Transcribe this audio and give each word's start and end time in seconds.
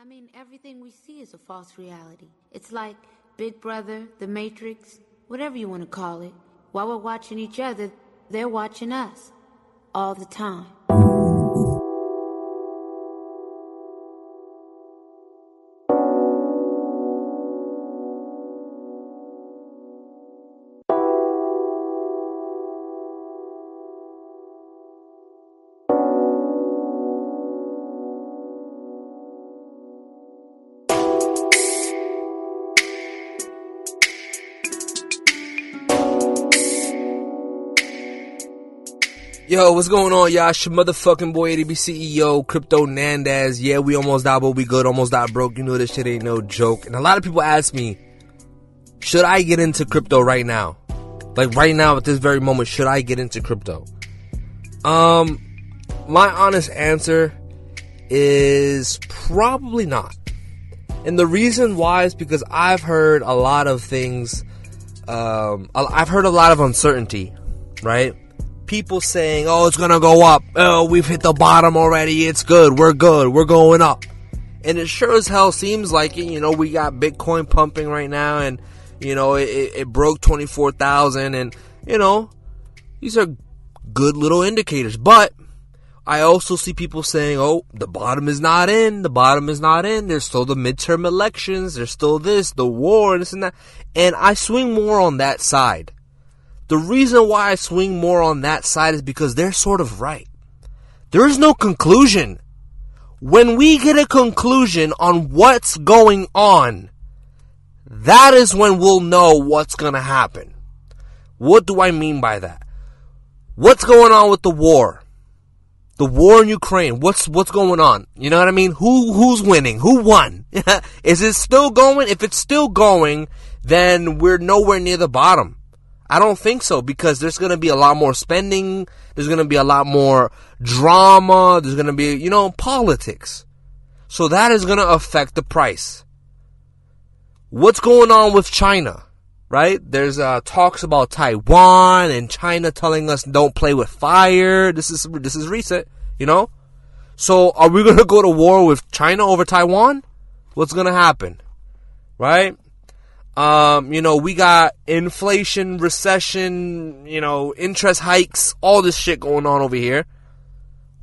I 0.00 0.04
mean, 0.04 0.28
everything 0.32 0.80
we 0.80 0.92
see 0.92 1.22
is 1.22 1.34
a 1.34 1.38
false 1.38 1.76
reality. 1.76 2.28
It's 2.52 2.70
like 2.70 2.94
Big 3.36 3.60
Brother, 3.60 4.06
The 4.20 4.28
Matrix, 4.28 5.00
whatever 5.26 5.56
you 5.56 5.68
want 5.68 5.82
to 5.82 5.88
call 5.88 6.20
it. 6.20 6.32
While 6.70 6.86
we're 6.88 6.98
watching 6.98 7.40
each 7.40 7.58
other, 7.58 7.90
they're 8.30 8.48
watching 8.48 8.92
us. 8.92 9.32
All 9.92 10.14
the 10.14 10.24
time. 10.24 10.66
Yo, 39.48 39.72
what's 39.72 39.88
going 39.88 40.12
on, 40.12 40.30
y'all? 40.30 40.50
It's 40.50 40.66
your 40.66 40.74
motherfucking 40.74 41.32
boy, 41.32 41.56
ADB 41.56 41.70
CEO, 41.70 42.46
Crypto 42.46 42.84
Nandez. 42.84 43.58
Yeah, 43.58 43.78
we 43.78 43.96
almost 43.96 44.26
died, 44.26 44.42
but 44.42 44.50
we 44.50 44.66
good. 44.66 44.84
Almost 44.84 45.12
died 45.12 45.32
broke. 45.32 45.56
You 45.56 45.64
know 45.64 45.78
this 45.78 45.94
shit 45.94 46.06
ain't 46.06 46.22
no 46.22 46.42
joke. 46.42 46.84
And 46.84 46.94
a 46.94 47.00
lot 47.00 47.16
of 47.16 47.24
people 47.24 47.40
ask 47.40 47.72
me, 47.72 47.96
should 49.00 49.24
I 49.24 49.40
get 49.40 49.58
into 49.58 49.86
crypto 49.86 50.20
right 50.20 50.44
now? 50.44 50.76
Like 51.34 51.54
right 51.54 51.74
now, 51.74 51.96
at 51.96 52.04
this 52.04 52.18
very 52.18 52.40
moment, 52.40 52.68
should 52.68 52.88
I 52.88 53.00
get 53.00 53.18
into 53.18 53.40
crypto? 53.40 53.86
Um, 54.84 55.40
my 56.06 56.28
honest 56.28 56.68
answer 56.72 57.32
is 58.10 59.00
probably 59.08 59.86
not. 59.86 60.14
And 61.06 61.18
the 61.18 61.26
reason 61.26 61.78
why 61.78 62.04
is 62.04 62.14
because 62.14 62.44
I've 62.50 62.82
heard 62.82 63.22
a 63.22 63.32
lot 63.32 63.66
of 63.66 63.80
things. 63.82 64.44
Um, 65.08 65.70
I've 65.74 66.10
heard 66.10 66.26
a 66.26 66.30
lot 66.30 66.52
of 66.52 66.60
uncertainty, 66.60 67.32
right? 67.82 68.14
People 68.68 69.00
saying, 69.00 69.46
oh, 69.48 69.66
it's 69.66 69.76
gonna 69.76 69.98
go 69.98 70.24
up. 70.24 70.44
Oh, 70.54 70.84
we've 70.84 71.06
hit 71.06 71.22
the 71.22 71.32
bottom 71.32 71.76
already. 71.76 72.26
It's 72.26 72.44
good. 72.44 72.78
We're 72.78 72.92
good. 72.92 73.28
We're 73.30 73.44
going 73.44 73.82
up. 73.82 74.04
And 74.62 74.78
it 74.78 74.88
sure 74.88 75.16
as 75.16 75.26
hell 75.26 75.50
seems 75.50 75.90
like 75.90 76.16
it. 76.16 76.26
You 76.26 76.40
know, 76.40 76.52
we 76.52 76.70
got 76.70 76.92
Bitcoin 76.94 77.48
pumping 77.48 77.88
right 77.88 78.08
now 78.08 78.38
and, 78.38 78.60
you 79.00 79.14
know, 79.14 79.34
it, 79.34 79.48
it 79.74 79.88
broke 79.88 80.20
24,000 80.20 81.34
and, 81.34 81.56
you 81.86 81.98
know, 81.98 82.30
these 83.00 83.16
are 83.16 83.26
good 83.92 84.16
little 84.16 84.42
indicators. 84.42 84.96
But 84.96 85.32
I 86.06 86.20
also 86.20 86.56
see 86.56 86.72
people 86.72 87.02
saying, 87.02 87.38
oh, 87.38 87.64
the 87.74 87.86
bottom 87.86 88.28
is 88.28 88.40
not 88.40 88.68
in. 88.68 89.02
The 89.02 89.10
bottom 89.10 89.48
is 89.48 89.60
not 89.60 89.86
in. 89.86 90.08
There's 90.08 90.24
still 90.24 90.44
the 90.44 90.54
midterm 90.54 91.06
elections. 91.06 91.74
There's 91.74 91.90
still 91.90 92.18
this, 92.18 92.52
the 92.52 92.66
war, 92.66 93.14
and 93.14 93.20
this 93.20 93.32
and 93.32 93.42
that. 93.42 93.54
And 93.94 94.14
I 94.16 94.34
swing 94.34 94.72
more 94.72 95.00
on 95.00 95.18
that 95.18 95.40
side. 95.40 95.92
The 96.68 96.76
reason 96.76 97.26
why 97.28 97.50
I 97.50 97.54
swing 97.54 97.98
more 97.98 98.22
on 98.22 98.42
that 98.42 98.64
side 98.64 98.94
is 98.94 99.02
because 99.02 99.34
they're 99.34 99.52
sort 99.52 99.80
of 99.80 100.00
right. 100.02 100.28
There 101.10 101.26
is 101.26 101.38
no 101.38 101.54
conclusion. 101.54 102.40
When 103.20 103.56
we 103.56 103.78
get 103.78 103.98
a 103.98 104.06
conclusion 104.06 104.92
on 105.00 105.30
what's 105.30 105.78
going 105.78 106.26
on, 106.34 106.90
that 107.86 108.34
is 108.34 108.54
when 108.54 108.78
we'll 108.78 109.00
know 109.00 109.36
what's 109.36 109.76
going 109.76 109.94
to 109.94 110.00
happen. 110.00 110.54
What 111.38 111.64
do 111.64 111.80
I 111.80 111.90
mean 111.90 112.20
by 112.20 112.38
that? 112.38 112.62
What's 113.54 113.84
going 113.84 114.12
on 114.12 114.30
with 114.30 114.42
the 114.42 114.50
war? 114.50 115.02
The 115.96 116.04
war 116.04 116.42
in 116.42 116.48
Ukraine. 116.48 117.00
What's 117.00 117.26
what's 117.26 117.50
going 117.50 117.80
on? 117.80 118.06
You 118.14 118.30
know 118.30 118.38
what 118.38 118.46
I 118.46 118.52
mean? 118.52 118.72
Who 118.72 119.14
who's 119.14 119.42
winning? 119.42 119.80
Who 119.80 120.02
won? 120.02 120.44
is 121.02 121.22
it 121.22 121.34
still 121.34 121.70
going? 121.70 122.08
If 122.08 122.22
it's 122.22 122.36
still 122.36 122.68
going, 122.68 123.26
then 123.64 124.18
we're 124.18 124.38
nowhere 124.38 124.78
near 124.78 124.96
the 124.96 125.08
bottom. 125.08 125.57
I 126.10 126.18
don't 126.18 126.38
think 126.38 126.62
so 126.62 126.80
because 126.80 127.20
there's 127.20 127.38
going 127.38 127.50
to 127.50 127.58
be 127.58 127.68
a 127.68 127.76
lot 127.76 127.96
more 127.96 128.14
spending. 128.14 128.86
There's 129.14 129.28
going 129.28 129.38
to 129.38 129.44
be 129.44 129.56
a 129.56 129.64
lot 129.64 129.86
more 129.86 130.32
drama. 130.62 131.60
There's 131.62 131.74
going 131.74 131.86
to 131.86 131.92
be, 131.92 132.14
you 132.14 132.30
know, 132.30 132.50
politics. 132.52 133.44
So 134.08 134.28
that 134.28 134.50
is 134.50 134.64
going 134.64 134.78
to 134.78 134.88
affect 134.88 135.34
the 135.34 135.42
price. 135.42 136.04
What's 137.50 137.80
going 137.80 138.10
on 138.10 138.32
with 138.32 138.50
China? 138.50 139.04
Right? 139.50 139.80
There's 139.82 140.18
uh, 140.18 140.40
talks 140.44 140.82
about 140.82 141.10
Taiwan 141.10 142.10
and 142.10 142.28
China 142.30 142.70
telling 142.70 143.08
us 143.08 143.22
don't 143.22 143.54
play 143.54 143.72
with 143.72 143.88
fire. 143.88 144.72
This 144.72 144.90
is 144.90 145.06
this 145.10 145.34
is 145.34 145.48
recent, 145.48 145.88
you 146.18 146.26
know. 146.26 146.50
So 147.16 147.52
are 147.52 147.70
we 147.70 147.82
going 147.82 147.96
to 147.96 148.04
go 148.04 148.22
to 148.22 148.28
war 148.28 148.66
with 148.66 148.90
China 148.90 149.26
over 149.26 149.44
Taiwan? 149.44 150.04
What's 150.54 150.72
going 150.72 150.86
to 150.86 150.92
happen? 150.92 151.40
Right? 152.18 152.56
Um, 153.38 153.92
you 153.92 154.02
know, 154.02 154.16
we 154.16 154.34
got 154.34 154.74
inflation, 154.88 155.78
recession, 155.78 157.06
you 157.06 157.20
know, 157.20 157.54
interest 157.56 158.00
hikes, 158.00 158.56
all 158.60 158.82
this 158.82 158.96
shit 158.96 159.20
going 159.20 159.46
on 159.46 159.62
over 159.62 159.76
here. 159.76 160.06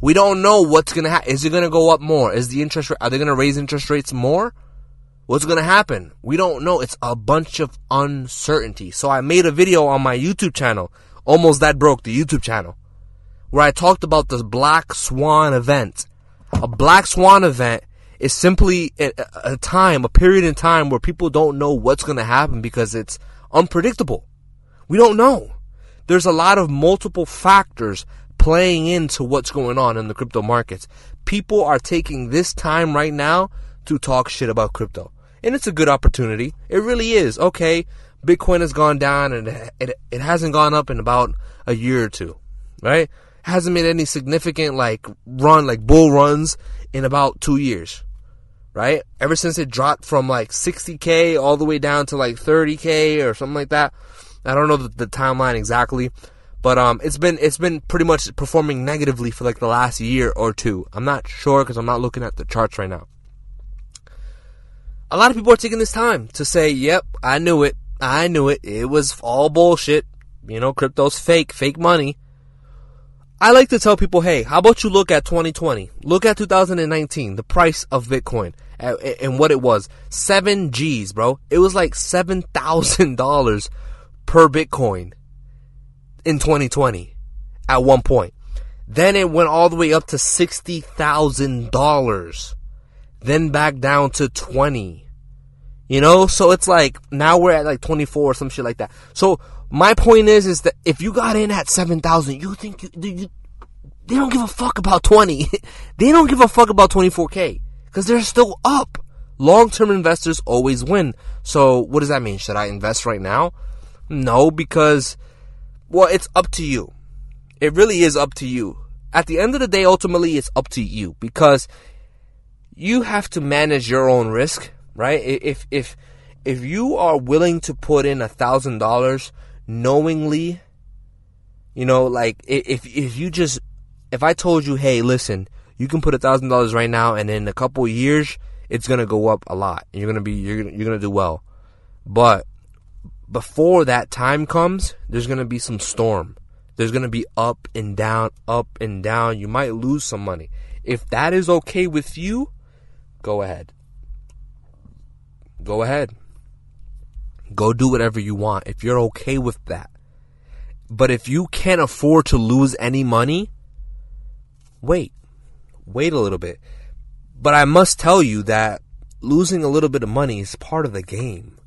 We 0.02 0.14
don't 0.14 0.42
know 0.42 0.62
what's 0.62 0.92
gonna 0.92 1.08
happen. 1.08 1.32
Is 1.32 1.46
it 1.46 1.52
gonna 1.52 1.70
go 1.70 1.94
up 1.94 2.02
more? 2.02 2.34
Is 2.34 2.50
the 2.50 2.62
interest 2.62 2.90
rate, 2.90 2.98
are 3.00 3.10
they 3.10 3.18
gonna 3.18 3.34
raise 3.34 3.56
interest 3.56 3.90
rates 3.90 4.12
more? 4.12 4.54
What's 5.28 5.46
gonna 5.46 5.64
happen? 5.64 6.12
We 6.22 6.36
don't 6.36 6.66
know. 6.66 6.82
It's 6.82 6.98
a 7.02 7.16
bunch 7.16 7.62
of 7.62 7.80
uncertainty. 7.90 8.92
So 8.92 9.10
I 9.10 9.22
made 9.22 9.46
a 9.46 9.52
video 9.52 9.86
on 9.86 10.02
my 10.02 10.18
YouTube 10.18 10.54
channel, 10.54 10.92
almost 11.24 11.62
that 11.62 11.80
broke 11.80 12.04
the 12.04 12.20
YouTube 12.20 12.42
channel, 12.42 12.76
where 13.50 13.64
I 13.64 13.72
talked 13.72 14.04
about 14.04 14.28
this 14.28 14.44
Black 14.44 14.94
Swan 14.94 15.54
event. 15.54 16.06
A 16.52 16.68
Black 16.68 17.08
Swan 17.08 17.46
event 17.46 17.86
is 18.26 18.34
simply 18.34 18.92
a, 19.00 19.12
a 19.44 19.58
time, 19.58 20.04
a 20.04 20.10
period 20.10 20.44
in 20.44 20.56
time 20.56 20.90
where 20.90 21.00
people 21.00 21.30
don't 21.30 21.60
know 21.60 21.76
what's 21.76 22.04
going 22.04 22.18
to 22.18 22.24
happen 22.24 22.60
because 22.60 22.96
it's 22.96 23.20
unpredictable. 23.52 24.26
We 24.88 24.98
don't 24.98 25.16
know. 25.16 25.54
There's 26.08 26.26
a 26.26 26.32
lot 26.32 26.58
of 26.58 26.68
multiple 26.68 27.28
factors 27.28 28.04
playing 28.40 28.88
into 28.88 29.24
what's 29.24 29.52
going 29.52 29.78
on 29.78 29.96
in 29.96 30.08
the 30.08 30.16
crypto 30.16 30.42
markets. 30.42 30.88
People 31.26 31.64
are 31.64 31.78
taking 31.78 32.32
this 32.32 32.52
time 32.52 32.96
right 32.96 33.14
now 33.14 33.52
to 33.86 34.00
talk 34.00 34.28
shit 34.28 34.50
about 34.50 34.74
crypto. 34.74 35.12
And 35.44 35.54
it's 35.54 35.68
a 35.68 35.72
good 35.72 35.88
opportunity. 35.88 36.56
It 36.68 36.80
really 36.80 37.12
is. 37.12 37.38
Okay, 37.38 37.86
Bitcoin 38.26 38.62
has 38.62 38.74
gone 38.74 38.98
down 38.98 39.34
and 39.34 39.48
it, 39.80 39.94
it 40.10 40.22
hasn't 40.22 40.54
gone 40.54 40.74
up 40.74 40.90
in 40.90 41.00
about 41.00 41.36
a 41.68 41.76
year 41.76 42.04
or 42.06 42.10
two, 42.10 42.38
right? 42.82 43.08
Hasn't 43.44 43.76
made 43.76 43.86
any 43.86 44.06
significant 44.06 44.74
like 44.74 45.06
run, 45.28 45.68
like 45.68 45.82
bull 45.82 46.12
runs 46.12 46.58
in 46.92 47.06
about 47.06 47.40
two 47.40 47.58
years 47.58 48.04
right? 48.76 49.02
Ever 49.22 49.36
since 49.36 49.58
it 49.58 49.70
dropped 49.70 50.06
from 50.06 50.28
like 50.28 50.52
60k 50.52 51.42
all 51.42 51.58
the 51.58 51.66
way 51.66 51.80
down 51.80 52.06
to 52.08 52.18
like 52.18 52.36
30k 52.36 53.26
or 53.26 53.34
something 53.34 53.56
like 53.56 53.70
that. 53.70 53.94
I 54.44 54.54
don't 54.54 54.68
know 54.68 54.78
the, 54.78 54.90
the 54.90 55.08
timeline 55.08 55.56
exactly, 55.56 56.12
but 56.62 56.78
um, 56.78 57.00
it's 57.04 57.18
been 57.18 57.40
it's 57.42 57.58
been 57.58 57.82
pretty 57.82 58.06
much 58.06 58.36
performing 58.36 58.86
negatively 58.86 59.32
for 59.32 59.46
like 59.46 59.60
the 59.60 59.68
last 59.68 60.00
year 60.00 60.32
or 60.36 60.54
two. 60.54 60.86
I'm 60.94 61.06
not 61.06 61.28
sure 61.28 61.64
because 61.64 61.78
I'm 61.78 61.86
not 61.86 62.02
looking 62.02 62.22
at 62.22 62.36
the 62.36 62.46
charts 62.46 62.78
right 62.78 62.90
now. 62.90 63.08
A 65.10 65.18
lot 65.18 65.32
of 65.32 65.38
people 65.38 65.54
are 65.54 65.58
taking 65.58 65.80
this 65.80 65.94
time 65.94 66.28
to 66.34 66.46
say, 66.46 66.70
"Yep, 66.70 67.06
I 67.24 67.40
knew 67.40 67.64
it. 67.64 67.76
I 68.02 68.28
knew 68.28 68.50
it. 68.50 68.60
It 68.62 68.86
was 68.86 69.18
all 69.22 69.50
bullshit. 69.50 70.06
You 70.48 70.60
know, 70.60 70.74
crypto's 70.74 71.18
fake, 71.18 71.54
fake 71.54 71.80
money." 71.80 72.18
I 73.40 73.52
like 73.52 73.68
to 73.70 73.80
tell 73.80 73.98
people, 73.98 74.22
hey, 74.22 74.44
how 74.44 74.60
about 74.60 74.84
you 74.84 74.90
look 74.90 75.12
at 75.12 75.26
2020? 75.26 75.92
Look 76.04 76.26
at 76.26 76.38
2019, 76.38 77.36
the 77.36 77.44
price 77.44 77.84
of 77.92 78.08
Bitcoin 78.08 78.54
and 78.80 79.40
what 79.40 79.52
it 79.52 79.62
was. 79.62 79.88
7 80.10 80.72
G's, 80.72 81.14
bro. 81.14 81.40
It 81.50 81.60
was 81.60 81.74
like 81.76 81.94
$7,000 81.94 83.70
per 84.26 84.50
Bitcoin 84.50 85.14
in 86.24 86.40
2020 86.40 87.16
at 87.70 87.84
one 87.84 88.02
point. 88.02 88.34
Then 88.88 89.16
it 89.16 89.32
went 89.32 89.50
all 89.50 89.70
the 89.70 89.76
way 89.76 89.94
up 89.94 90.08
to 90.08 90.16
$60,000. 90.18 92.56
Then 93.22 93.50
back 93.50 93.80
down 93.80 94.12
to 94.12 94.30
20. 94.30 95.02
You 95.88 96.02
know, 96.02 96.28
so 96.28 96.52
it's 96.52 96.68
like 96.68 96.98
now 97.12 97.38
we're 97.38 97.52
at 97.52 97.66
like 97.66 97.82
24 97.82 98.24
or 98.24 98.34
some 98.34 98.50
shit 98.50 98.66
like 98.66 98.78
that. 98.78 98.92
So 99.14 99.40
my 99.70 99.94
point 99.94 100.30
is, 100.30 100.48
is 100.48 100.62
that 100.62 100.74
if 100.84 101.00
you 101.02 101.14
got 101.14 101.36
in 101.36 101.52
at 101.52 101.70
7,000, 101.70 102.42
you 102.42 102.56
think 102.56 102.82
you, 102.84 102.90
you, 103.00 103.30
they 104.08 104.16
don't 104.16 104.34
give 104.34 104.42
a 104.42 104.48
fuck 104.48 104.80
about 104.80 105.04
20. 105.04 105.48
they 105.98 106.12
don't 106.12 106.28
give 106.28 106.42
a 106.42 106.48
fuck 106.48 106.70
about 106.70 106.90
24K 106.92 107.60
because 107.96 108.08
they're 108.08 108.20
still 108.24 108.60
up. 108.66 108.98
Long-term 109.38 109.90
investors 109.90 110.42
always 110.46 110.84
win. 110.84 111.14
So 111.44 111.80
what 111.80 112.02
does 112.02 112.10
that 112.10 112.22
mean? 112.22 112.38
Should 112.38 112.58
I 112.58 112.66
invest 112.66 113.06
right 113.06 113.22
now? 113.22 113.54
No, 114.10 114.52
because, 114.52 115.16
well, 115.88 116.10
it's 116.12 116.28
up 116.36 116.52
to 116.52 116.66
you. 116.66 116.92
It 117.62 117.72
really 117.72 118.02
is 118.02 118.18
up 118.18 118.34
to 118.34 118.46
you. 118.46 118.78
At 119.14 119.28
the 119.28 119.40
end 119.40 119.54
of 119.54 119.62
the 119.62 119.70
day, 119.70 119.86
ultimately, 119.86 120.36
it's 120.36 120.50
up 120.58 120.68
to 120.70 120.84
you 120.84 121.16
because 121.22 121.70
you 122.76 123.04
have 123.04 123.30
to 123.30 123.40
manage 123.40 123.90
your 123.90 124.10
own 124.10 124.28
risk, 124.28 124.74
right? 124.94 125.22
If, 125.24 125.66
if, 125.72 125.96
if 126.44 126.66
you 126.66 126.98
are 126.98 127.18
willing 127.18 127.62
to 127.62 127.74
put 127.74 128.06
in 128.06 128.22
a 128.22 128.28
thousand 128.28 128.80
dollars 128.80 129.32
knowingly, 129.68 130.60
you 131.74 131.86
know, 131.86 132.08
like 132.08 132.44
if 132.46 132.86
if 132.86 133.16
you 133.16 133.30
just 133.30 133.60
if 134.12 134.22
I 134.22 134.34
told 134.34 134.66
you, 134.66 134.76
hey, 134.76 135.02
listen, 135.02 135.48
you 135.78 135.88
can 135.88 136.02
put 136.02 136.14
a 136.14 136.20
thousand 136.20 136.50
dollars 136.50 136.74
right 136.74 136.90
now, 136.90 137.16
and 137.16 137.30
in 137.30 137.48
a 137.48 137.54
couple 137.54 137.88
years, 137.88 138.38
it's 138.70 138.88
gonna 138.88 139.06
go 139.06 139.28
up 139.28 139.44
a 139.48 139.56
lot. 139.56 139.86
You're 139.94 140.08
gonna 140.08 140.22
be 140.22 140.34
you're 140.34 140.64
gonna, 140.64 140.76
you're 140.76 140.86
gonna 140.86 141.00
do 141.00 141.10
well, 141.10 141.44
but 142.06 142.46
before 143.30 143.86
that 143.86 144.12
time 144.12 144.46
comes, 144.46 144.96
there's 145.10 145.28
gonna 145.28 145.46
be 145.46 145.60
some 145.60 145.80
storm. 145.80 146.38
There's 146.76 146.92
gonna 146.92 147.10
be 147.10 147.26
up 147.36 147.68
and 147.74 147.96
down, 147.96 148.32
up 148.48 148.68
and 148.80 149.04
down. 149.04 149.40
You 149.40 149.48
might 149.48 149.74
lose 149.74 150.04
some 150.04 150.22
money. 150.22 150.50
If 150.84 151.08
that 151.10 151.34
is 151.34 151.50
okay 151.50 151.88
with 151.88 152.18
you, 152.18 152.52
go 153.22 153.42
ahead. 153.42 153.74
Go 155.64 155.82
ahead. 155.82 156.12
Go 157.54 157.74
do 157.74 157.90
whatever 157.90 158.20
you 158.20 158.36
want 158.36 158.68
if 158.68 158.84
you're 158.84 159.00
okay 159.00 159.38
with 159.38 159.64
that. 159.66 159.90
But 160.90 161.10
if 161.10 161.28
you 161.28 161.48
can't 161.48 161.82
afford 161.82 162.28
to 162.28 162.38
lose 162.38 162.76
any 162.80 163.04
money, 163.04 163.50
wait. 164.82 165.12
Wait 165.86 166.14
a 166.14 166.20
little 166.20 166.38
bit. 166.38 166.60
But 167.40 167.54
I 167.54 167.66
must 167.66 168.00
tell 168.00 168.24
you 168.24 168.44
that 168.44 168.82
losing 169.22 169.64
a 169.64 169.70
little 169.70 169.90
bit 169.90 170.04
of 170.04 170.10
money 170.10 170.40
is 170.40 170.56
part 170.56 170.86
of 170.86 170.94
the 170.94 171.04
game. 171.04 171.60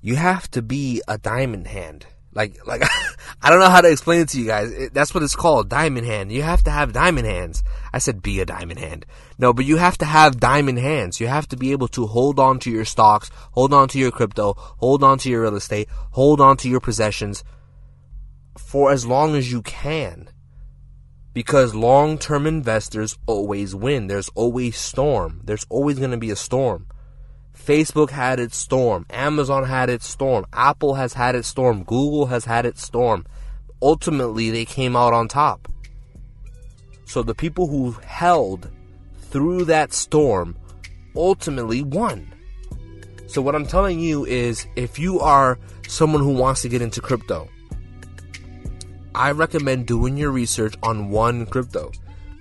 You 0.00 0.16
have 0.16 0.50
to 0.52 0.62
be 0.62 1.02
a 1.08 1.18
diamond 1.18 1.66
hand. 1.66 2.06
Like, 2.32 2.66
like, 2.66 2.82
I 3.42 3.48
don't 3.48 3.60
know 3.60 3.70
how 3.70 3.80
to 3.80 3.90
explain 3.90 4.20
it 4.20 4.28
to 4.28 4.40
you 4.40 4.46
guys. 4.46 4.70
It, 4.70 4.94
that's 4.94 5.14
what 5.14 5.22
it's 5.22 5.34
called, 5.34 5.70
diamond 5.70 6.06
hand. 6.06 6.30
You 6.30 6.42
have 6.42 6.62
to 6.64 6.70
have 6.70 6.92
diamond 6.92 7.26
hands. 7.26 7.64
I 7.94 7.98
said 7.98 8.22
be 8.22 8.40
a 8.40 8.46
diamond 8.46 8.78
hand. 8.78 9.06
No, 9.38 9.54
but 9.54 9.64
you 9.64 9.78
have 9.78 9.96
to 9.98 10.04
have 10.04 10.38
diamond 10.38 10.78
hands. 10.78 11.18
You 11.18 11.28
have 11.28 11.48
to 11.48 11.56
be 11.56 11.72
able 11.72 11.88
to 11.88 12.06
hold 12.06 12.38
on 12.38 12.58
to 12.60 12.70
your 12.70 12.84
stocks, 12.84 13.30
hold 13.52 13.72
on 13.72 13.88
to 13.88 13.98
your 13.98 14.10
crypto, 14.10 14.52
hold 14.56 15.02
on 15.02 15.18
to 15.20 15.30
your 15.30 15.42
real 15.42 15.56
estate, 15.56 15.88
hold 16.10 16.40
on 16.40 16.58
to 16.58 16.68
your 16.68 16.80
possessions 16.80 17.42
for 18.58 18.92
as 18.92 19.06
long 19.06 19.34
as 19.34 19.50
you 19.50 19.62
can. 19.62 20.28
Because 21.36 21.74
long 21.74 22.16
term 22.16 22.46
investors 22.46 23.18
always 23.26 23.74
win. 23.74 24.06
There's 24.06 24.30
always 24.30 24.78
storm. 24.78 25.42
There's 25.44 25.66
always 25.68 25.98
going 25.98 26.12
to 26.12 26.16
be 26.16 26.30
a 26.30 26.34
storm. 26.34 26.86
Facebook 27.54 28.08
had 28.08 28.40
its 28.40 28.56
storm. 28.56 29.04
Amazon 29.10 29.64
had 29.64 29.90
its 29.90 30.06
storm. 30.06 30.46
Apple 30.54 30.94
has 30.94 31.12
had 31.12 31.34
its 31.34 31.46
storm. 31.46 31.84
Google 31.84 32.24
has 32.24 32.46
had 32.46 32.64
its 32.64 32.82
storm. 32.82 33.26
Ultimately, 33.82 34.48
they 34.48 34.64
came 34.64 34.96
out 34.96 35.12
on 35.12 35.28
top. 35.28 35.68
So 37.04 37.22
the 37.22 37.34
people 37.34 37.66
who 37.66 37.90
held 37.90 38.70
through 39.18 39.66
that 39.66 39.92
storm 39.92 40.56
ultimately 41.14 41.82
won. 41.82 42.32
So 43.26 43.42
what 43.42 43.54
I'm 43.54 43.66
telling 43.66 44.00
you 44.00 44.24
is 44.24 44.66
if 44.74 44.98
you 44.98 45.20
are 45.20 45.58
someone 45.86 46.22
who 46.22 46.32
wants 46.32 46.62
to 46.62 46.70
get 46.70 46.80
into 46.80 47.02
crypto, 47.02 47.50
I 49.16 49.30
recommend 49.30 49.86
doing 49.86 50.16
your 50.16 50.30
research 50.30 50.74
on 50.82 51.08
one 51.08 51.46
crypto. 51.46 51.90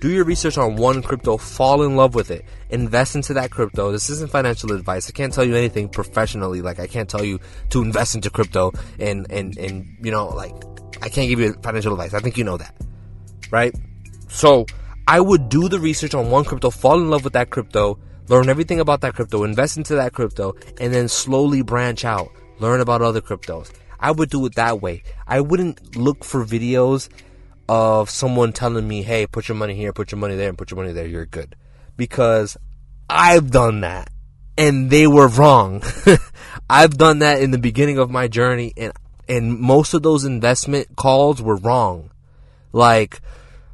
Do 0.01 0.09
your 0.09 0.25
research 0.25 0.57
on 0.57 0.75
one 0.75 1.01
crypto, 1.01 1.37
fall 1.37 1.83
in 1.83 1.95
love 1.95 2.13
with 2.13 2.29
it, 2.29 2.43
invest 2.69 3.15
into 3.15 3.33
that 3.35 3.49
crypto. 3.49 3.93
This 3.93 4.09
isn't 4.09 4.29
financial 4.29 4.73
advice. 4.73 5.09
I 5.09 5.13
can't 5.13 5.33
tell 5.33 5.45
you 5.45 5.55
anything 5.55 5.87
professionally. 5.87 6.61
Like 6.61 6.79
I 6.79 6.85
can't 6.85 7.09
tell 7.09 7.23
you 7.23 7.39
to 7.69 7.81
invest 7.81 8.13
into 8.13 8.29
crypto 8.29 8.73
and 8.99 9.25
and 9.31 9.57
and 9.57 9.97
you 10.03 10.11
know 10.11 10.27
like 10.27 10.53
I 11.01 11.07
can't 11.07 11.29
give 11.29 11.39
you 11.39 11.53
financial 11.63 11.93
advice. 11.93 12.13
I 12.13 12.19
think 12.19 12.37
you 12.37 12.43
know 12.43 12.57
that. 12.57 12.75
Right? 13.51 13.73
So, 14.27 14.65
I 15.07 15.21
would 15.21 15.49
do 15.49 15.69
the 15.69 15.79
research 15.79 16.13
on 16.13 16.29
one 16.29 16.43
crypto, 16.43 16.71
fall 16.71 16.99
in 16.99 17.09
love 17.09 17.23
with 17.23 17.33
that 17.33 17.51
crypto, 17.51 17.99
learn 18.27 18.49
everything 18.49 18.79
about 18.79 19.01
that 19.01 19.13
crypto, 19.13 19.43
invest 19.43 19.77
into 19.77 19.95
that 19.95 20.13
crypto, 20.13 20.55
and 20.79 20.93
then 20.93 21.07
slowly 21.07 21.61
branch 21.61 22.03
out, 22.03 22.29
learn 22.59 22.81
about 22.81 23.01
other 23.01 23.21
cryptos. 23.21 23.71
I 23.99 24.11
would 24.11 24.29
do 24.29 24.45
it 24.45 24.55
that 24.55 24.81
way. 24.81 25.03
I 25.27 25.41
wouldn't 25.41 25.95
look 25.95 26.23
for 26.23 26.45
videos 26.45 27.09
of 27.67 28.09
someone 28.09 28.53
telling 28.53 28.87
me, 28.87 29.03
hey, 29.03 29.27
put 29.27 29.47
your 29.47 29.55
money 29.55 29.75
here, 29.75 29.93
put 29.93 30.11
your 30.11 30.19
money 30.19 30.35
there, 30.35 30.49
and 30.49 30.57
put 30.57 30.71
your 30.71 30.79
money 30.79 30.93
there, 30.93 31.07
you're 31.07 31.25
good. 31.25 31.55
Because 31.97 32.57
I've 33.09 33.51
done 33.51 33.81
that 33.81 34.09
and 34.57 34.89
they 34.89 35.07
were 35.07 35.27
wrong. 35.27 35.83
I've 36.69 36.97
done 36.97 37.19
that 37.19 37.41
in 37.41 37.51
the 37.51 37.57
beginning 37.57 37.97
of 37.97 38.09
my 38.09 38.27
journey 38.27 38.73
and 38.77 38.93
and 39.27 39.59
most 39.59 39.93
of 39.95 40.03
those 40.03 40.23
investment 40.23 40.95
calls 40.95 41.41
were 41.41 41.55
wrong. 41.55 42.11
Like 42.71 43.21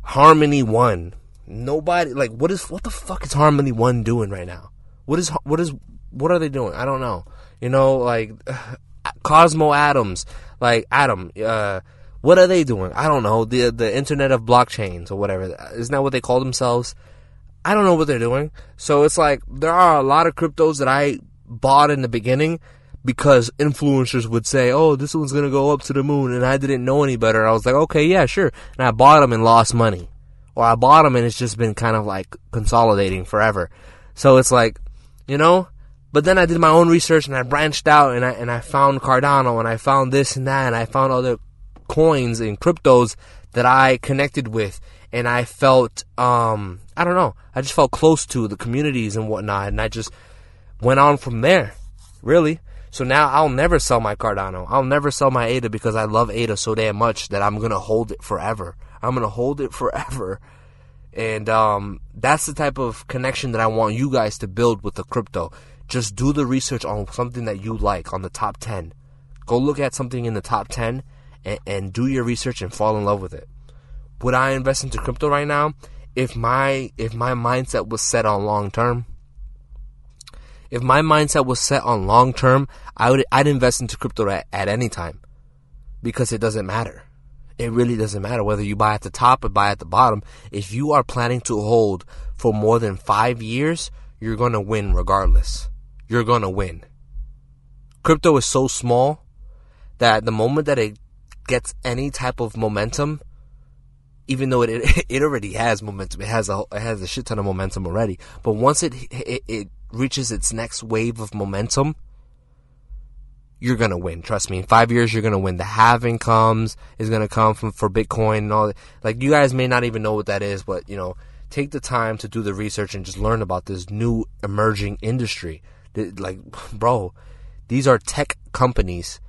Harmony 0.03 0.63
One. 0.63 1.13
Nobody 1.47 2.13
like 2.13 2.31
what 2.31 2.51
is 2.51 2.69
what 2.69 2.83
the 2.83 2.89
fuck 2.89 3.25
is 3.25 3.33
Harmony 3.33 3.71
One 3.71 4.03
doing 4.03 4.29
right 4.29 4.47
now? 4.47 4.71
What 5.05 5.19
is 5.19 5.29
what 5.43 5.59
is 5.59 5.73
what 6.11 6.31
are 6.31 6.39
they 6.39 6.49
doing? 6.49 6.73
I 6.73 6.85
don't 6.85 7.01
know. 7.01 7.25
You 7.59 7.69
know, 7.69 7.97
like 7.97 8.33
Cosmos 9.23 9.75
Atoms, 9.75 10.25
like 10.59 10.85
Atom. 10.91 11.31
Uh, 11.41 11.81
what 12.21 12.37
are 12.37 12.47
they 12.47 12.63
doing? 12.63 12.91
I 12.93 13.07
don't 13.07 13.23
know. 13.23 13.45
The 13.45 13.71
the 13.71 13.95
Internet 13.95 14.31
of 14.31 14.41
Blockchains 14.43 15.11
or 15.11 15.15
whatever. 15.15 15.55
Isn't 15.75 15.91
that 15.91 16.03
what 16.03 16.11
they 16.11 16.21
call 16.21 16.39
themselves? 16.39 16.95
I 17.63 17.73
don't 17.73 17.85
know 17.85 17.95
what 17.95 18.07
they're 18.07 18.19
doing. 18.19 18.51
So 18.77 19.03
it's 19.03 19.17
like 19.17 19.41
there 19.47 19.73
are 19.73 19.99
a 19.99 20.03
lot 20.03 20.27
of 20.27 20.35
cryptos 20.35 20.79
that 20.79 20.87
I 20.87 21.19
bought 21.45 21.91
in 21.91 22.01
the 22.01 22.07
beginning 22.07 22.59
because 23.03 23.49
influencers 23.57 24.27
would 24.27 24.45
say, 24.45 24.71
"Oh, 24.71 24.95
this 24.95 25.15
one's 25.15 25.33
gonna 25.33 25.49
go 25.49 25.71
up 25.71 25.81
to 25.83 25.93
the 25.93 26.03
moon," 26.03 26.33
and 26.33 26.45
I 26.45 26.57
didn't 26.57 26.85
know 26.85 27.03
any 27.03 27.17
better. 27.17 27.47
I 27.47 27.51
was 27.51 27.65
like, 27.65 27.75
"Okay, 27.75 28.05
yeah, 28.05 28.25
sure," 28.25 28.51
and 28.77 28.87
I 28.87 28.91
bought 28.91 29.21
them 29.21 29.33
and 29.33 29.43
lost 29.43 29.73
money, 29.73 30.09
or 30.55 30.63
I 30.63 30.75
bought 30.75 31.03
them 31.03 31.15
and 31.15 31.25
it's 31.25 31.37
just 31.37 31.57
been 31.57 31.73
kind 31.73 31.95
of 31.95 32.05
like 32.05 32.35
consolidating 32.51 33.25
forever. 33.25 33.69
So 34.13 34.37
it's 34.37 34.51
like, 34.51 34.79
you 35.27 35.37
know, 35.37 35.67
but 36.13 36.25
then 36.25 36.37
I 36.37 36.45
did 36.45 36.59
my 36.59 36.69
own 36.69 36.89
research 36.89 37.27
and 37.27 37.35
I 37.35 37.43
branched 37.43 37.87
out 37.87 38.15
and 38.15 38.25
I 38.25 38.31
and 38.31 38.51
I 38.51 38.59
found 38.59 39.01
Cardano 39.01 39.59
and 39.59 39.67
I 39.67 39.77
found 39.77 40.11
this 40.11 40.35
and 40.35 40.45
that 40.47 40.67
and 40.67 40.75
I 40.75 40.85
found 40.85 41.13
other 41.13 41.37
coins 41.87 42.39
and 42.39 42.59
cryptos 42.59 43.15
that 43.53 43.65
I 43.65 43.97
connected 43.97 44.49
with. 44.49 44.79
And 45.13 45.27
I 45.27 45.45
felt 45.45 46.03
um 46.17 46.81
I 46.97 47.03
don't 47.03 47.15
know 47.15 47.35
I 47.55 47.61
just 47.61 47.73
felt 47.73 47.91
close 47.91 48.25
to 48.27 48.47
the 48.47 48.57
communities 48.57 49.15
and 49.15 49.29
whatnot. 49.29 49.69
And 49.69 49.79
I 49.79 49.87
just 49.87 50.11
went 50.81 50.99
on 50.99 51.17
from 51.17 51.41
there 51.41 51.75
really. 52.21 52.59
So 52.89 53.05
now 53.05 53.29
I'll 53.29 53.49
never 53.49 53.79
sell 53.79 54.01
my 54.01 54.15
Cardano. 54.15 54.65
I'll 54.67 54.83
never 54.83 55.11
sell 55.11 55.31
my 55.31 55.47
ADA 55.47 55.69
because 55.69 55.95
I 55.95 56.03
love 56.03 56.29
ADA 56.29 56.57
so 56.57 56.75
damn 56.75 56.97
much 56.97 57.29
that 57.29 57.41
I'm 57.41 57.57
gonna 57.59 57.79
hold 57.79 58.11
it 58.11 58.21
forever. 58.21 58.75
I'm 59.01 59.13
gonna 59.13 59.29
hold 59.29 59.61
it 59.61 59.71
forever. 59.71 60.41
And 61.13 61.47
um 61.47 62.01
that's 62.13 62.45
the 62.45 62.53
type 62.53 62.77
of 62.77 63.07
connection 63.07 63.53
that 63.53 63.61
I 63.61 63.67
want 63.67 63.95
you 63.95 64.11
guys 64.11 64.37
to 64.39 64.47
build 64.49 64.83
with 64.83 64.95
the 64.95 65.05
crypto 65.05 65.51
just 65.91 66.15
do 66.15 66.31
the 66.31 66.45
research 66.45 66.85
on 66.85 67.05
something 67.11 67.43
that 67.43 67.61
you 67.61 67.75
like 67.75 68.13
on 68.13 68.21
the 68.21 68.29
top 68.29 68.55
10. 68.57 68.93
Go 69.45 69.57
look 69.57 69.77
at 69.77 69.93
something 69.93 70.23
in 70.23 70.33
the 70.33 70.41
top 70.41 70.69
10 70.69 71.03
and, 71.43 71.59
and 71.67 71.93
do 71.93 72.07
your 72.07 72.23
research 72.23 72.61
and 72.61 72.73
fall 72.73 72.97
in 72.97 73.03
love 73.03 73.21
with 73.21 73.33
it. 73.33 73.49
Would 74.21 74.33
I 74.33 74.51
invest 74.51 74.85
into 74.85 74.99
crypto 74.99 75.27
right 75.27 75.47
now? 75.47 75.73
If 76.15 76.35
my 76.35 76.91
if 76.97 77.13
my 77.13 77.33
mindset 77.33 77.89
was 77.89 78.01
set 78.01 78.25
on 78.25 78.45
long 78.45 78.71
term, 78.71 79.05
if 80.69 80.81
my 80.81 81.01
mindset 81.01 81.45
was 81.45 81.59
set 81.59 81.83
on 81.83 82.07
long 82.07 82.33
term, 82.33 82.69
I 82.95 83.11
would 83.11 83.25
I'd 83.29 83.47
invest 83.47 83.81
into 83.81 83.97
crypto 83.97 84.29
at, 84.29 84.47
at 84.53 84.69
any 84.69 84.87
time 84.87 85.19
because 86.01 86.31
it 86.31 86.39
doesn't 86.39 86.65
matter. 86.65 87.03
It 87.57 87.71
really 87.71 87.97
doesn't 87.97 88.21
matter 88.21 88.45
whether 88.45 88.63
you 88.63 88.77
buy 88.77 88.93
at 88.93 89.01
the 89.01 89.09
top 89.09 89.43
or 89.43 89.49
buy 89.49 89.71
at 89.71 89.79
the 89.79 89.85
bottom. 89.85 90.23
If 90.51 90.71
you 90.71 90.91
are 90.93 91.03
planning 91.03 91.41
to 91.41 91.59
hold 91.59 92.05
for 92.37 92.53
more 92.53 92.79
than 92.79 92.95
five 92.95 93.41
years, 93.41 93.91
you're 94.21 94.37
going 94.37 94.53
to 94.53 94.61
win 94.61 94.93
regardless 94.93 95.69
you're 96.11 96.25
going 96.25 96.41
to 96.41 96.49
win. 96.49 96.83
Crypto 98.03 98.35
is 98.35 98.45
so 98.45 98.67
small 98.67 99.23
that 99.99 100.25
the 100.25 100.31
moment 100.31 100.65
that 100.65 100.77
it 100.77 100.99
gets 101.47 101.73
any 101.85 102.11
type 102.11 102.41
of 102.41 102.57
momentum, 102.57 103.21
even 104.27 104.49
though 104.49 104.61
it 104.61 105.05
it 105.09 105.21
already 105.21 105.53
has 105.53 105.81
momentum, 105.81 106.21
it 106.21 106.27
has 106.27 106.49
a 106.49 106.63
it 106.73 106.81
has 106.81 107.01
a 107.01 107.07
shit 107.07 107.27
ton 107.27 107.39
of 107.39 107.45
momentum 107.45 107.87
already. 107.87 108.19
But 108.43 108.53
once 108.53 108.83
it 108.83 108.93
it, 109.09 109.43
it 109.47 109.69
reaches 109.93 110.33
its 110.33 110.51
next 110.51 110.83
wave 110.83 111.21
of 111.21 111.33
momentum, 111.33 111.95
you're 113.59 113.77
gonna 113.77 113.97
win. 113.97 114.21
Trust 114.21 114.49
me. 114.49 114.57
In 114.57 114.63
five 114.63 114.91
years, 114.91 115.13
you're 115.13 115.23
gonna 115.23 115.39
win. 115.39 115.55
The 115.55 115.63
halving 115.63 116.19
comes 116.19 116.75
is 116.99 117.09
gonna 117.09 117.29
come 117.29 117.53
from 117.53 117.71
for 117.71 117.89
Bitcoin 117.89 118.39
and 118.39 118.53
all. 118.53 118.67
That. 118.67 118.77
Like 119.01 119.23
you 119.23 119.29
guys 119.29 119.53
may 119.53 119.67
not 119.67 119.85
even 119.85 120.01
know 120.01 120.15
what 120.15 120.25
that 120.25 120.43
is, 120.43 120.63
but 120.63 120.89
you 120.89 120.97
know, 120.97 121.15
take 121.49 121.71
the 121.71 121.79
time 121.79 122.17
to 122.17 122.27
do 122.27 122.41
the 122.41 122.53
research 122.53 122.95
and 122.95 123.05
just 123.05 123.17
learn 123.17 123.41
about 123.41 123.67
this 123.67 123.89
new 123.89 124.25
emerging 124.43 124.97
industry 125.01 125.61
like, 125.95 126.39
bro, 126.73 127.13
these 127.67 127.87
are 127.87 127.97
tech 127.97 128.37
companies 128.51 129.19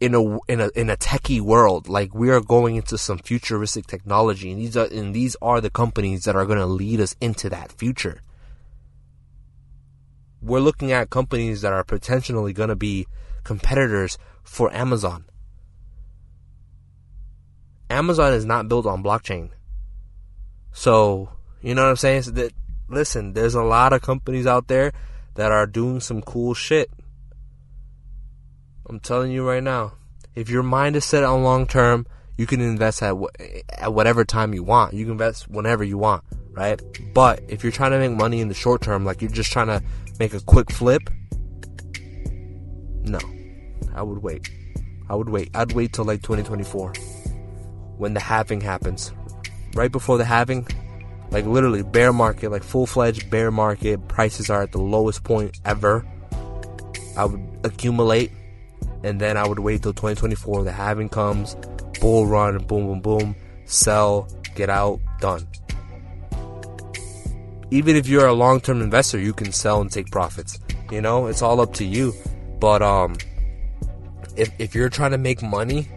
in 0.00 0.14
a 0.14 0.38
in 0.48 0.60
a 0.60 0.70
in 0.74 0.90
a 0.90 0.96
techie 0.96 1.40
world. 1.40 1.88
Like 1.88 2.14
we 2.14 2.30
are 2.30 2.40
going 2.40 2.76
into 2.76 2.96
some 2.98 3.18
futuristic 3.18 3.86
technology, 3.86 4.50
and 4.50 4.60
these 4.60 4.76
are 4.76 4.86
and 4.86 5.14
these 5.14 5.36
are 5.42 5.60
the 5.60 5.70
companies 5.70 6.24
that 6.24 6.34
are 6.34 6.46
going 6.46 6.58
to 6.58 6.66
lead 6.66 7.00
us 7.00 7.14
into 7.20 7.48
that 7.50 7.72
future. 7.72 8.22
We're 10.42 10.60
looking 10.60 10.90
at 10.90 11.10
companies 11.10 11.60
that 11.60 11.72
are 11.72 11.84
potentially 11.84 12.54
going 12.54 12.70
to 12.70 12.76
be 12.76 13.06
competitors 13.44 14.16
for 14.42 14.72
Amazon. 14.72 15.26
Amazon 17.90 18.32
is 18.32 18.46
not 18.46 18.68
built 18.68 18.86
on 18.86 19.02
blockchain. 19.02 19.50
So, 20.72 21.30
you 21.60 21.74
know 21.74 21.82
what 21.82 21.90
I'm 21.90 21.96
saying? 21.96 22.22
So 22.22 22.30
that 22.32 22.52
listen, 22.88 23.34
there's 23.34 23.54
a 23.54 23.62
lot 23.62 23.92
of 23.92 24.00
companies 24.00 24.46
out 24.46 24.68
there 24.68 24.92
that 25.34 25.52
are 25.52 25.66
doing 25.66 26.00
some 26.00 26.22
cool 26.22 26.54
shit. 26.54 26.90
I'm 28.88 29.00
telling 29.00 29.30
you 29.30 29.46
right 29.46 29.62
now. 29.62 29.92
If 30.34 30.48
your 30.48 30.62
mind 30.62 30.96
is 30.96 31.04
set 31.04 31.24
on 31.24 31.42
long 31.42 31.66
term, 31.66 32.06
You 32.40 32.46
can 32.46 32.62
invest 32.62 33.02
at 33.02 33.14
at 33.76 33.92
whatever 33.92 34.24
time 34.24 34.54
you 34.54 34.62
want. 34.62 34.94
You 34.94 35.04
can 35.04 35.12
invest 35.12 35.50
whenever 35.50 35.84
you 35.84 35.98
want, 35.98 36.24
right? 36.52 36.80
But 37.12 37.42
if 37.48 37.62
you're 37.62 37.70
trying 37.70 37.90
to 37.90 37.98
make 37.98 38.12
money 38.12 38.40
in 38.40 38.48
the 38.48 38.54
short 38.54 38.80
term, 38.80 39.04
like 39.04 39.20
you're 39.20 39.30
just 39.30 39.52
trying 39.52 39.66
to 39.66 39.82
make 40.18 40.32
a 40.32 40.40
quick 40.40 40.70
flip, 40.72 41.10
no, 43.02 43.18
I 43.94 44.02
would 44.02 44.22
wait. 44.22 44.48
I 45.10 45.16
would 45.16 45.28
wait. 45.28 45.50
I'd 45.52 45.72
wait 45.72 45.92
till 45.92 46.06
like 46.06 46.22
2024 46.22 46.94
when 47.98 48.14
the 48.14 48.20
halving 48.20 48.62
happens. 48.62 49.12
Right 49.74 49.92
before 49.92 50.16
the 50.16 50.24
halving, 50.24 50.66
like 51.30 51.46
literally 51.46 51.82
bear 51.82 52.12
market, 52.12 52.50
like 52.50 52.62
full 52.62 52.86
fledged 52.86 53.30
bear 53.30 53.50
market, 53.50 54.08
prices 54.08 54.50
are 54.50 54.62
at 54.62 54.72
the 54.72 54.80
lowest 54.80 55.24
point 55.24 55.58
ever. 55.64 56.06
I 57.16 57.24
would 57.24 57.40
accumulate 57.64 58.32
and 59.02 59.20
then 59.20 59.36
I 59.36 59.46
would 59.46 59.58
wait 59.58 59.82
till 59.82 59.92
2024. 59.92 60.64
The 60.64 60.72
halving 60.72 61.08
comes, 61.08 61.56
bull 62.00 62.26
run, 62.26 62.58
boom, 62.64 62.86
boom, 62.86 63.00
boom, 63.00 63.36
sell, 63.64 64.28
get 64.54 64.70
out, 64.70 65.00
done. 65.20 65.46
Even 67.70 67.94
if 67.94 68.08
you're 68.08 68.26
a 68.26 68.32
long 68.32 68.60
term 68.60 68.82
investor, 68.82 69.18
you 69.18 69.32
can 69.32 69.52
sell 69.52 69.80
and 69.80 69.90
take 69.90 70.10
profits. 70.10 70.58
You 70.90 71.00
know, 71.00 71.26
it's 71.26 71.42
all 71.42 71.60
up 71.60 71.74
to 71.74 71.84
you. 71.84 72.12
But 72.58 72.82
um, 72.82 73.16
if 74.36 74.50
if 74.58 74.74
you're 74.74 74.88
trying 74.88 75.12
to 75.12 75.18
make 75.18 75.42
money 75.42 75.88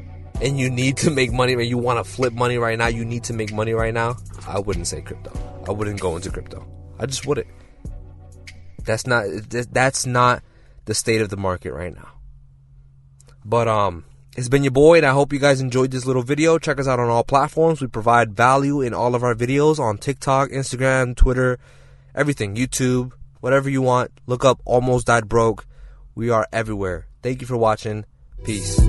and 0.44 0.60
you 0.60 0.70
need 0.70 0.98
to 0.98 1.10
make 1.10 1.32
money, 1.32 1.54
and 1.54 1.66
you 1.66 1.78
want 1.78 2.06
to 2.06 2.10
flip 2.10 2.34
money 2.34 2.58
right 2.58 2.78
now, 2.78 2.88
you 2.88 3.06
need 3.06 3.24
to 3.26 3.34
make 3.34 3.54
money 3.54 3.72
right 3.74 3.94
now. 3.94 4.18
I 4.46 4.60
wouldn't 4.60 4.88
say 4.88 5.02
crypto. 5.02 5.32
I 5.68 5.72
wouldn't 5.72 6.02
go 6.02 6.18
into 6.18 6.30
crypto. 6.30 6.68
I 7.00 7.06
just 7.06 7.26
wouldn't. 7.26 7.48
That's 8.84 9.08
not 9.08 9.26
that's 9.50 10.06
not 10.06 10.44
the 10.86 10.94
state 10.94 11.22
of 11.22 11.30
the 11.30 11.38
market 11.38 11.72
right 11.74 11.96
now. 11.96 12.10
But 13.46 13.68
um 13.70 14.06
it's 14.36 14.50
been 14.50 14.64
your 14.64 14.72
boy 14.72 14.98
and 14.98 15.06
I 15.06 15.12
hope 15.12 15.32
you 15.32 15.40
guys 15.40 15.62
enjoyed 15.62 15.92
this 15.92 16.06
little 16.06 16.24
video. 16.24 16.58
Check 16.58 16.80
us 16.80 16.88
out 16.88 17.00
on 17.00 17.08
all 17.08 17.24
platforms. 17.24 17.82
We 17.82 17.88
provide 17.88 18.36
value 18.36 18.82
in 18.82 18.94
all 18.94 19.16
of 19.16 19.24
our 19.24 19.36
videos 19.36 19.80
on 19.80 19.98
TikTok, 19.98 20.50
Instagram, 20.50 21.16
Twitter, 21.16 21.60
everything, 22.14 22.56
YouTube, 22.56 23.14
whatever 23.40 23.70
you 23.70 23.82
want. 23.82 24.12
Look 24.28 24.44
up 24.44 24.62
almost 24.66 25.08
died 25.08 25.30
broke. 25.30 25.66
We 26.16 26.30
are 26.30 26.48
everywhere. 26.52 27.08
Thank 27.22 27.42
you 27.42 27.48
for 27.48 27.58
watching. 27.58 28.06
Peace. 28.44 28.80